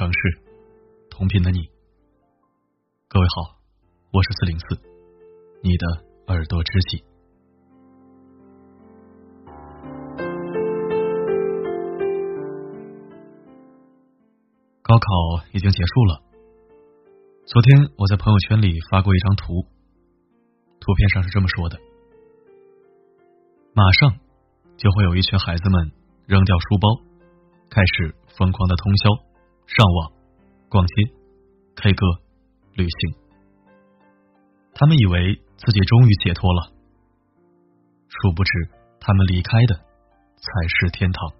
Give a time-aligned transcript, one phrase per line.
[0.00, 0.40] 城市，
[1.10, 1.68] 同频的你。
[3.06, 3.60] 各位好，
[4.10, 4.80] 我是四零四，
[5.62, 7.04] 你的耳朵知己。
[14.80, 16.22] 高考已经结束了。
[17.44, 19.66] 昨天我在朋友圈里发过一张图，
[20.80, 21.78] 图片上是这么说的：
[23.74, 24.18] 马上
[24.78, 25.92] 就会有一群孩子们
[26.24, 26.88] 扔掉书包，
[27.68, 29.10] 开始疯狂的通宵、
[29.70, 30.12] 上网、
[30.68, 30.94] 逛街、
[31.76, 32.04] K 歌、
[32.74, 33.14] 旅行。
[34.74, 36.72] 他们以为自己终于解脱了，
[38.08, 38.50] 殊不知
[38.98, 41.30] 他们离开的才是天堂。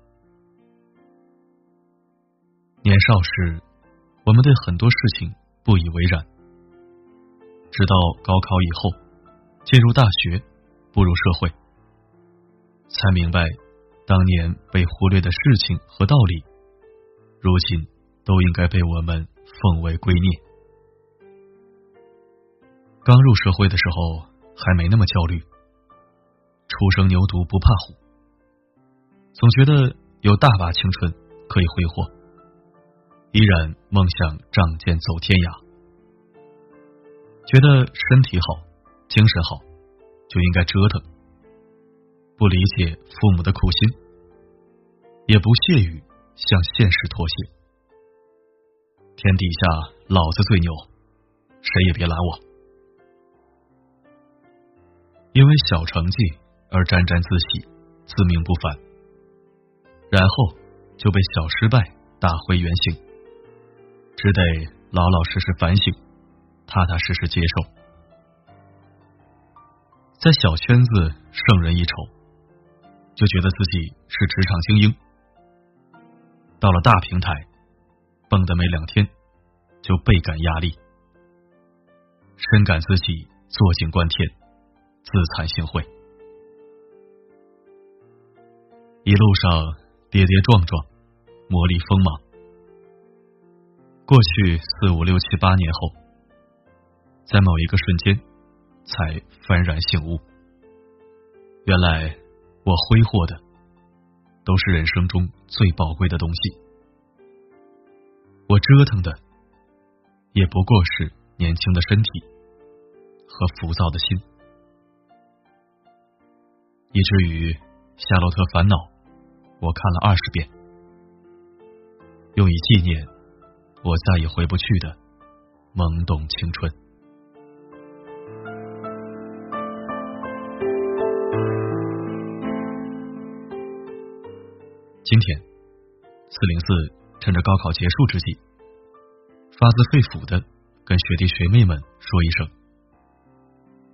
[2.84, 3.60] 年少时，
[4.24, 5.34] 我们对很多事情
[5.64, 6.24] 不以为然，
[7.72, 8.90] 直到高考以后，
[9.64, 10.40] 进入大学，
[10.92, 11.48] 步入社会，
[12.86, 13.44] 才明白
[14.06, 16.44] 当年被忽略的事情和道理，
[17.40, 17.88] 如今
[18.24, 20.40] 都应该被我们奉为圭臬。
[23.02, 25.40] 刚入社会的时候，还没那么焦虑，
[26.68, 27.96] 初生牛犊不怕虎，
[29.32, 31.10] 总觉得有大把青春
[31.48, 32.12] 可以挥霍。
[33.32, 35.62] 依然梦想仗剑走天涯，
[37.46, 38.66] 觉得身体好、
[39.08, 39.56] 精神好
[40.28, 41.00] 就应该折腾，
[42.36, 43.88] 不理解父母的苦心，
[45.26, 46.02] 也不屑于
[46.34, 47.59] 向现实妥协。
[49.22, 49.60] 天底下
[50.08, 50.72] 老子最牛，
[51.60, 52.40] 谁也别拦我。
[55.34, 56.16] 因为小成绩
[56.70, 57.68] 而沾沾自喜、
[58.06, 58.78] 自命不凡，
[60.10, 60.56] 然后
[60.96, 61.78] 就被小失败
[62.18, 62.94] 打回原形。
[64.16, 64.42] 只得
[64.90, 65.92] 老老实实反省，
[66.66, 67.70] 踏踏实实接受。
[70.18, 71.94] 在小圈子胜人一筹，
[73.14, 74.90] 就觉得自己是职场精英；
[76.58, 77.32] 到了大平台，
[78.28, 79.08] 蹦跶没两天，
[79.90, 80.78] 就倍感压力，
[82.36, 84.30] 深感自己坐井观天，
[85.02, 85.82] 自惭形秽。
[89.02, 89.74] 一路上
[90.08, 90.86] 跌跌撞撞，
[91.48, 92.22] 磨砺锋芒。
[94.06, 95.90] 过去四五六七八年后，
[97.26, 98.20] 在某一个瞬间，
[98.84, 100.20] 才幡然醒悟，
[101.66, 102.14] 原来
[102.62, 103.40] 我挥霍的
[104.44, 106.62] 都是人生中最宝贵的东西，
[108.46, 109.18] 我折腾的
[110.32, 112.08] 也不过是年轻的身体
[113.26, 114.18] 和浮躁的心，
[116.92, 117.52] 以至于
[117.96, 118.76] 《夏洛特烦恼》，
[119.60, 120.48] 我看了二十遍，
[122.34, 123.06] 用以纪念。
[123.82, 124.94] 我再也回不去的
[125.74, 126.70] 懵懂青春。
[135.02, 135.40] 今天，
[136.28, 136.66] 四零四
[137.20, 138.38] 趁着高考结束之际，
[139.60, 140.42] 发自肺腑的
[140.86, 142.48] 跟学弟学妹们说一声：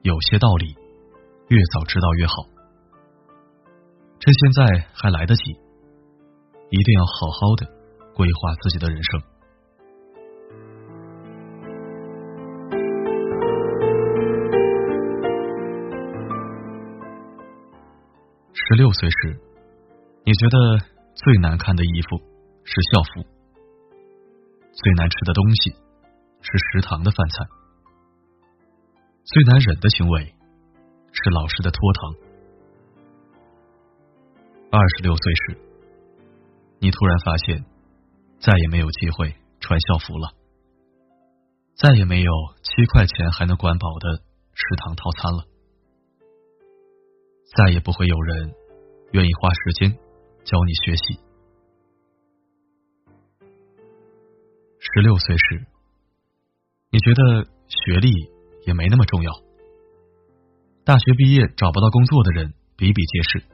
[0.03, 0.77] 有些道理，
[1.49, 2.35] 越早知道越好。
[4.21, 5.51] 趁现在还来得及，
[6.71, 7.67] 一定要好好的
[8.15, 9.21] 规划自己的人生。
[18.55, 19.41] 十六岁时，
[20.25, 20.79] 你觉得
[21.17, 22.19] 最难看的衣服
[22.63, 23.27] 是校服，
[24.77, 25.71] 最难吃的东西
[26.43, 27.45] 是食堂的饭菜，
[29.25, 30.35] 最难忍的行为
[31.13, 32.15] 是老师的拖堂。
[34.71, 35.59] 二十六岁时，
[36.79, 37.65] 你突然发现
[38.39, 40.29] 再也没有机会穿校服了，
[41.75, 42.31] 再也没有
[42.63, 44.23] 七块钱还能管饱的
[44.53, 45.45] 食堂套餐了。
[47.57, 48.53] 再也不会有人
[49.13, 49.91] 愿意花时间
[50.45, 51.26] 教你学习。
[54.97, 55.67] 十六岁时，
[56.91, 58.09] 你觉得学历
[58.65, 59.31] 也没那么重要，
[60.87, 63.45] 大学毕业找不到工作的人比比皆是，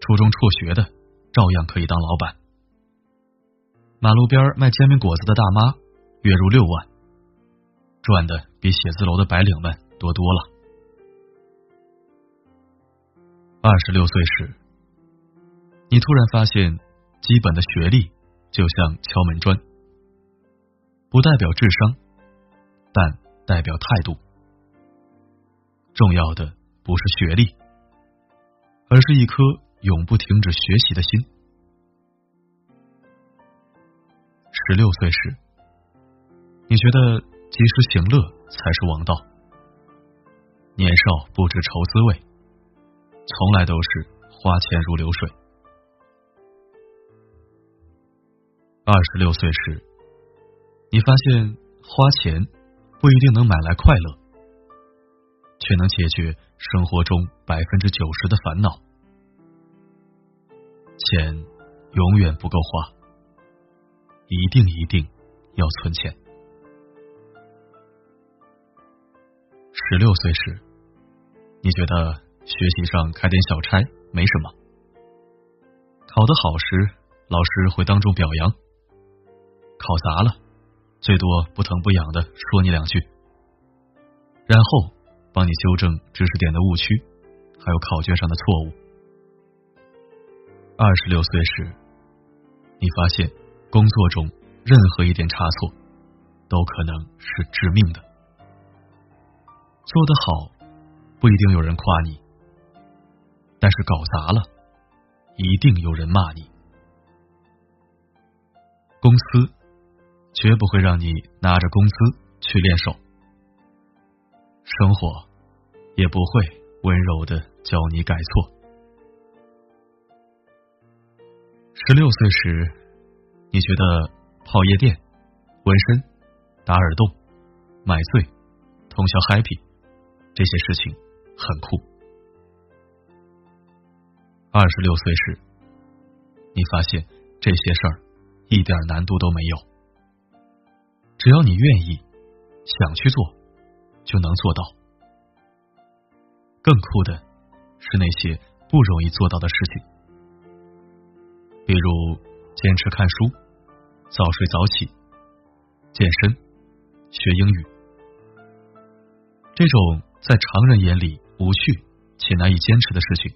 [0.00, 0.84] 初中辍学的
[1.34, 2.36] 照样可以当老板，
[4.00, 5.74] 马路边卖煎饼果子的大妈
[6.22, 6.88] 月入六万，
[8.00, 10.48] 赚的比写字楼的白领们多多了。
[13.60, 14.54] 二十六岁时，
[15.90, 16.78] 你突然发现，
[17.20, 18.10] 基本的学历
[18.50, 19.60] 就像敲门砖，
[21.16, 21.96] 不代表智商，
[22.92, 24.18] 但代表态度。
[25.94, 26.52] 重要的
[26.84, 27.56] 不是学历，
[28.90, 29.42] 而是一颗
[29.80, 31.10] 永不停止学习的心。
[34.52, 35.18] 十六岁时，
[36.68, 37.18] 你觉得
[37.48, 38.20] 及时行乐
[38.50, 39.14] 才是王道，
[40.74, 42.20] 年少不知愁滋味。
[43.24, 45.30] 从来都是花钱如流水。
[48.84, 49.82] 二十六岁时，
[50.90, 52.46] 你发现花钱
[53.00, 54.18] 不一定能买来快乐，
[55.58, 58.70] 却能解决生活中百分之九十的烦恼。
[60.96, 61.44] 钱
[61.92, 62.92] 永远不够花，
[64.28, 65.06] 一定一定
[65.54, 66.16] 要存钱。
[69.72, 70.60] 十六岁时，
[71.62, 73.78] 你觉得学习上开点小差
[74.12, 74.54] 没什么，
[76.08, 76.90] 考得好时，
[77.28, 78.50] 老师会当众表扬；
[79.78, 80.45] 考砸了，
[81.06, 82.98] 最多不疼不痒的说你两句，
[84.44, 84.92] 然后
[85.32, 87.00] 帮你纠正知识点的误区，
[87.60, 88.72] 还有考卷上的错误。
[90.76, 91.72] 二十六岁时，
[92.80, 93.30] 你发现
[93.70, 94.28] 工作中
[94.64, 95.70] 任何一点差错
[96.48, 98.02] 都可能是致命的。
[99.84, 100.50] 做得好，
[101.20, 102.18] 不一定有人夸你，
[103.60, 104.42] 但是搞砸了，
[105.36, 106.50] 一定有人骂你。
[109.00, 109.54] 公司
[110.36, 111.10] 绝不会让你
[111.40, 111.94] 拿着工资
[112.40, 112.92] 去练手，
[114.64, 115.26] 生活
[115.96, 118.52] 也不会温柔的教你改错。
[121.74, 122.72] 十六岁时，
[123.50, 124.10] 你觉得
[124.44, 125.00] 泡夜店、
[125.64, 126.04] 纹身、
[126.66, 127.08] 打耳洞、
[127.84, 128.22] 买醉、
[128.90, 129.60] 通宵 happy。
[130.34, 130.92] 这些事情
[131.38, 131.80] 很酷。
[134.50, 135.38] 二十六岁时，
[136.54, 137.06] 你发现
[137.40, 138.02] 这些事儿
[138.48, 139.56] 一点难度都没有，
[141.18, 142.00] 只要你愿意
[142.64, 143.34] 想去做，
[144.04, 144.62] 就能做到。
[146.62, 147.14] 更酷的
[147.78, 149.82] 是那些不容易做到的事情，
[151.66, 152.16] 比如
[152.54, 153.30] 坚持看书、
[154.10, 154.86] 早睡早起、
[155.92, 156.36] 健身、
[157.10, 157.66] 学英语，
[159.54, 160.02] 这种。
[160.18, 161.84] 在常人眼里无趣
[162.18, 163.30] 且难以坚持的事情，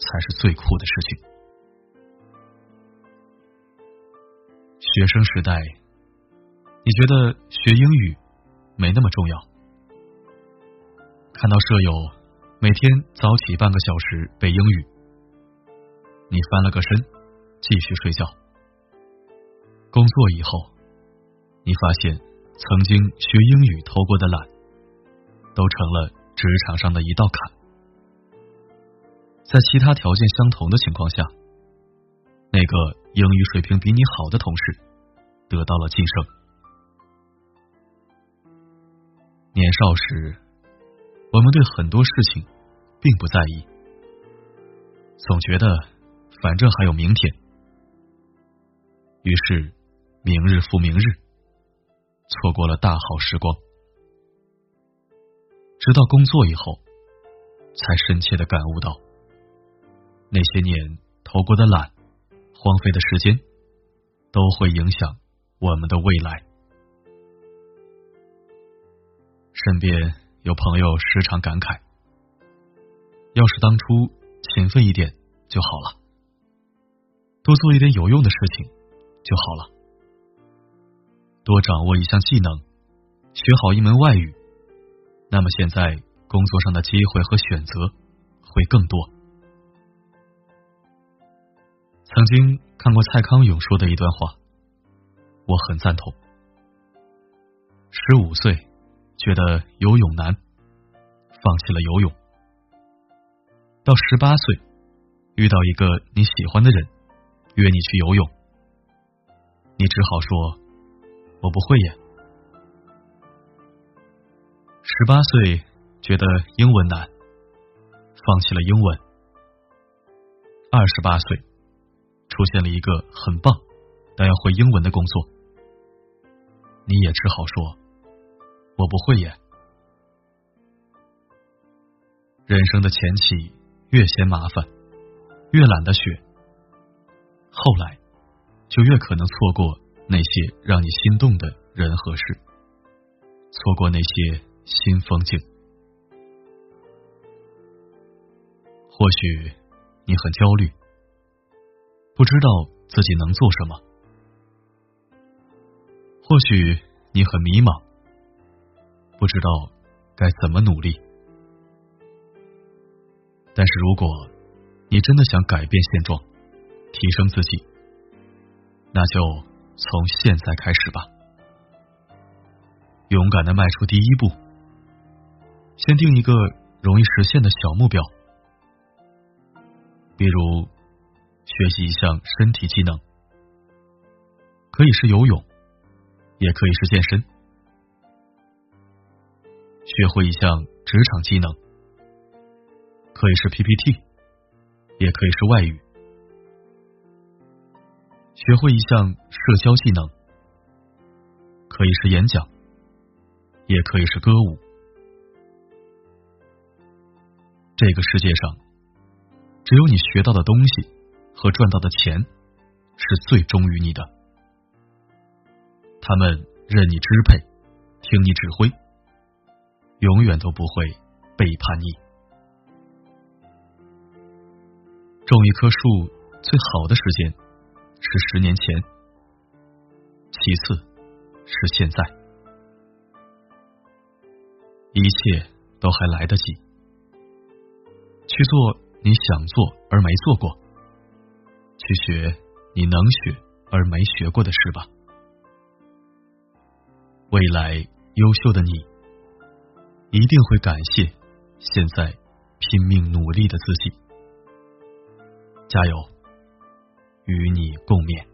[0.00, 1.18] 才是最酷的事情。
[4.80, 5.56] 学生时代，
[6.84, 8.16] 你觉得学英语
[8.76, 9.40] 没那么重要？
[11.32, 11.90] 看到舍友
[12.60, 14.86] 每天早起半个小时背英语，
[16.30, 16.90] 你翻了个身
[17.62, 18.26] 继续睡觉。
[19.90, 20.72] 工作以后，
[21.64, 24.54] 你发现曾经学英语偷过的懒。
[25.54, 27.52] 都成了职场上的一道坎，
[29.44, 31.22] 在其他条件相同的情况下，
[32.50, 34.80] 那个英语水平比你好的同事
[35.48, 36.43] 得到了晋升。
[39.54, 40.36] 年少时，
[41.32, 42.44] 我们对很多事情
[43.00, 43.64] 并不在意，
[45.16, 45.78] 总觉得
[46.42, 47.32] 反正还有明天，
[49.22, 49.72] 于是
[50.24, 51.04] 明日复明日，
[52.26, 53.54] 错过了大好时光。
[55.78, 56.80] 直到工作以后，
[57.76, 58.98] 才深切的感悟到，
[60.30, 61.92] 那些年投过的懒、
[62.56, 63.38] 荒废的时间，
[64.32, 65.16] 都会影响
[65.60, 66.42] 我们的未来。
[69.64, 71.80] 身边有朋友时常感慨
[73.32, 74.12] ：“要是当初
[74.42, 75.14] 勤奋一点
[75.48, 76.00] 就好了，
[77.42, 78.66] 多做一点有用的事情
[79.24, 79.70] 就好了，
[81.44, 82.58] 多掌握一项技能，
[83.32, 84.34] 学好一门外语。”
[85.32, 85.96] 那么现在
[86.28, 87.88] 工作上的机会和选择
[88.42, 89.08] 会更多。
[92.04, 94.34] 曾经看过蔡康永说的一段话，
[95.46, 96.12] 我很赞同。
[97.90, 98.68] 十五岁
[99.24, 100.36] 觉得游泳难，
[101.40, 102.12] 放弃了游泳；
[103.82, 104.60] 到十八岁
[105.36, 106.86] 遇到一个你喜欢的人，
[107.54, 108.28] 约你去游泳，
[109.78, 110.58] 你只好说
[111.40, 111.96] 我不会耶。
[114.82, 115.64] 十八岁
[116.02, 116.26] 觉得
[116.58, 118.98] 英文难，放弃了英文。
[120.70, 121.38] 二十八岁
[122.28, 123.54] 出现了一个很棒
[124.18, 125.28] 但要会英文的工作，
[126.84, 127.83] 你也只好说
[128.76, 129.32] 我不会演。
[132.46, 133.52] 人生的前期
[133.90, 134.66] 越嫌麻烦，
[135.52, 136.00] 越懒得学，
[137.50, 137.98] 后来
[138.68, 139.78] 就越可能错过
[140.08, 142.22] 那些让你心动的人和事，
[143.50, 144.44] 错过那些。
[144.66, 145.38] 新风景，
[148.88, 149.52] 或许
[150.06, 150.72] 你很焦虑，
[152.16, 152.48] 不知道
[152.88, 153.76] 自己能做什么；
[156.22, 156.80] 或许
[157.12, 157.82] 你很迷茫，
[159.18, 159.70] 不知道
[160.16, 161.00] 该怎么努力。
[163.54, 164.08] 但是，如果
[164.88, 166.20] 你真的想改变现状，
[166.92, 167.64] 提升自己，
[168.92, 169.20] 那就
[169.76, 171.06] 从现在开始吧，
[173.08, 174.30] 勇敢的迈出第一步。
[175.76, 176.32] 先定一个
[176.82, 178.02] 容易实现的小目标，
[180.16, 180.68] 比如
[181.44, 182.98] 学习一项身体技能，
[184.70, 185.44] 可以是游泳，
[186.38, 187.24] 也可以是健身。
[189.86, 191.52] 学会一项职场技能，
[193.12, 194.00] 可以是 PPT，
[194.98, 195.78] 也可以是外语。
[198.34, 200.08] 学会一项社交技能，
[201.68, 202.48] 可以是演讲，
[203.66, 204.58] 也可以是歌舞。
[207.76, 208.56] 这个世界上，
[209.64, 210.88] 只有你学到的东西
[211.34, 212.24] 和赚到的钱
[212.96, 214.02] 是最忠于你的，
[216.00, 217.38] 他们任你支配，
[218.00, 218.72] 听你指挥，
[220.04, 220.84] 永远都不会
[221.34, 221.86] 背叛你。
[225.24, 225.78] 种一棵树
[226.42, 227.32] 最好的时间
[227.98, 228.82] 是十年前，
[230.30, 230.74] 其次
[231.46, 231.96] 是现在，
[234.92, 235.48] 一切
[235.80, 236.52] 都还来得及。
[238.26, 240.58] 去做你想做而没做过，
[241.78, 242.36] 去学
[242.74, 243.36] 你能学
[243.70, 244.86] 而没学过的事吧。
[247.30, 248.84] 未来优秀的你，
[250.14, 251.10] 一定会感谢
[251.58, 252.06] 现在
[252.60, 253.90] 拼命努力的自己。
[255.66, 255.96] 加油，
[257.24, 258.33] 与你共勉。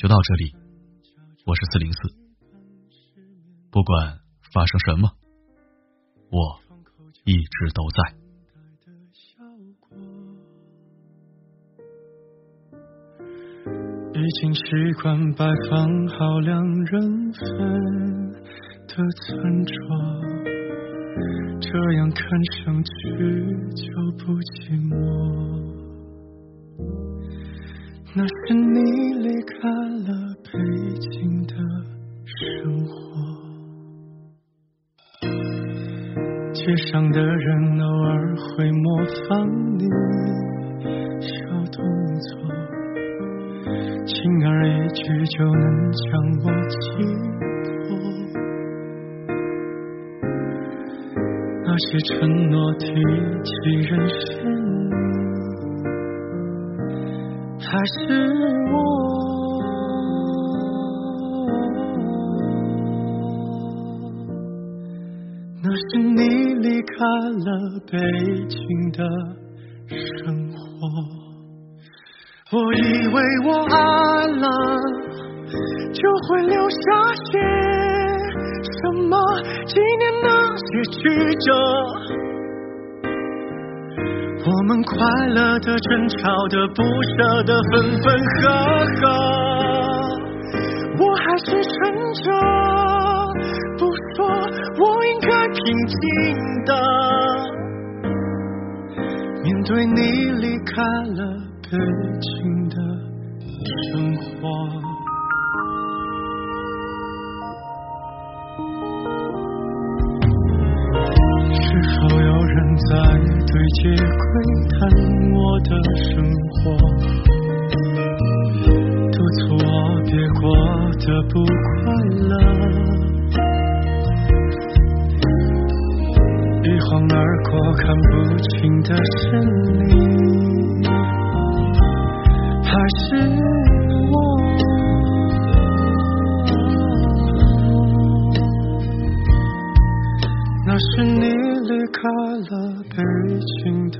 [0.00, 0.54] 就到这里，
[1.44, 1.98] 我是四零四。
[3.70, 4.18] 不管
[4.50, 5.10] 发生什么，
[6.30, 6.58] 我
[7.26, 8.16] 一直都在。
[14.14, 14.60] 已经习
[15.02, 18.32] 惯摆放好两人份
[18.88, 19.74] 的餐桌，
[21.60, 22.24] 这样看
[22.64, 22.90] 上去
[23.76, 23.84] 就
[24.16, 24.96] 不寂寞。
[28.12, 28.80] 那是你
[29.22, 30.08] 离开了
[30.42, 30.50] 北
[30.98, 31.54] 京的
[32.26, 32.92] 生活，
[36.52, 38.96] 街上的人偶尔会模
[39.28, 39.48] 仿
[39.78, 39.84] 你
[41.20, 41.30] 小
[41.70, 41.78] 动
[42.18, 42.30] 作，
[44.04, 46.02] 轻而易举就能将
[46.42, 46.76] 我击
[47.86, 47.88] 破。
[51.64, 52.10] 那些承
[52.50, 52.86] 诺提
[53.44, 53.52] 起
[53.88, 54.49] 人生。
[57.72, 57.98] 还是
[58.72, 58.74] 我，
[65.62, 66.18] 那是你
[66.54, 66.94] 离开
[67.46, 67.48] 了
[67.92, 67.94] 北
[68.48, 68.58] 京
[68.90, 68.98] 的
[70.18, 70.58] 生活。
[72.52, 73.14] 我以为
[73.46, 73.76] 我爱
[74.26, 74.44] 了，
[75.92, 76.76] 就会留下
[77.14, 77.38] 些
[78.62, 79.14] 什么
[79.64, 80.98] 纪念那些曲
[81.46, 81.48] 折。
[84.42, 84.96] 我们快
[85.28, 86.16] 乐的、争吵
[86.48, 88.48] 的、不舍的、分分合
[88.96, 89.00] 合，
[90.98, 91.70] 我还是撑
[92.14, 92.26] 着
[93.78, 93.80] 不
[94.16, 94.26] 说，
[94.78, 95.96] 我应该平静
[96.64, 96.72] 的
[99.42, 100.00] 面对你
[100.40, 100.82] 离开
[101.16, 101.20] 了
[101.62, 101.68] 北
[102.20, 102.76] 京的
[103.92, 104.89] 生活。
[112.60, 112.92] 人在？
[113.50, 114.22] 对街窥
[114.68, 114.78] 探
[115.32, 116.08] 我的生
[116.52, 116.60] 活，
[119.10, 119.68] 督促我
[120.04, 120.42] 别过
[121.00, 121.74] 得不快
[122.28, 122.32] 乐。
[126.62, 127.16] 一晃而
[127.50, 128.48] 过看不清
[128.82, 129.24] 的生
[129.78, 129.90] 灵，
[132.62, 133.00] 还是
[141.00, 142.00] 是你离开
[142.50, 142.52] 了。
[142.90, 142.94] 北
[143.62, 143.96] 京的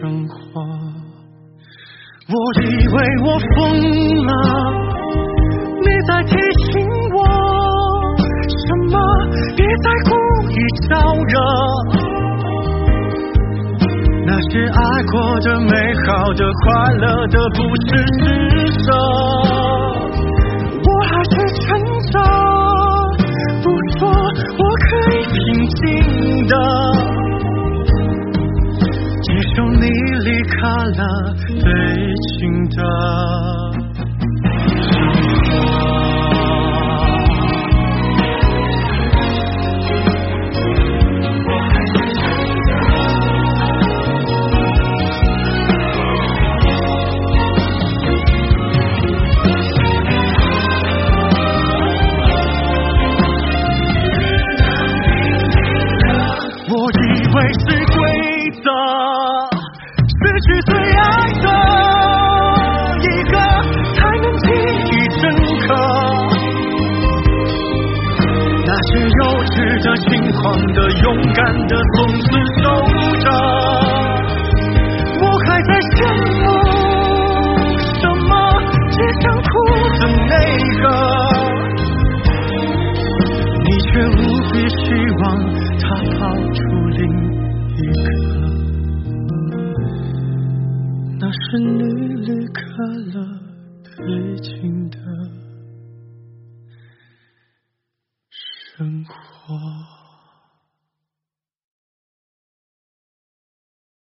[0.00, 0.34] 生活，
[2.30, 3.54] 我以为我疯
[4.24, 4.30] 了，
[5.82, 6.32] 你在提
[6.72, 6.72] 醒
[7.14, 7.16] 我
[8.48, 8.96] 什么？
[9.54, 10.10] 别再故
[10.50, 10.56] 意
[10.88, 11.34] 招惹。
[14.26, 14.80] 那些爱
[15.12, 15.70] 过的、美
[16.06, 17.88] 好的、快乐的，不是
[18.22, 18.24] 施
[18.84, 18.88] 舍，
[30.48, 33.63] 看了悲情的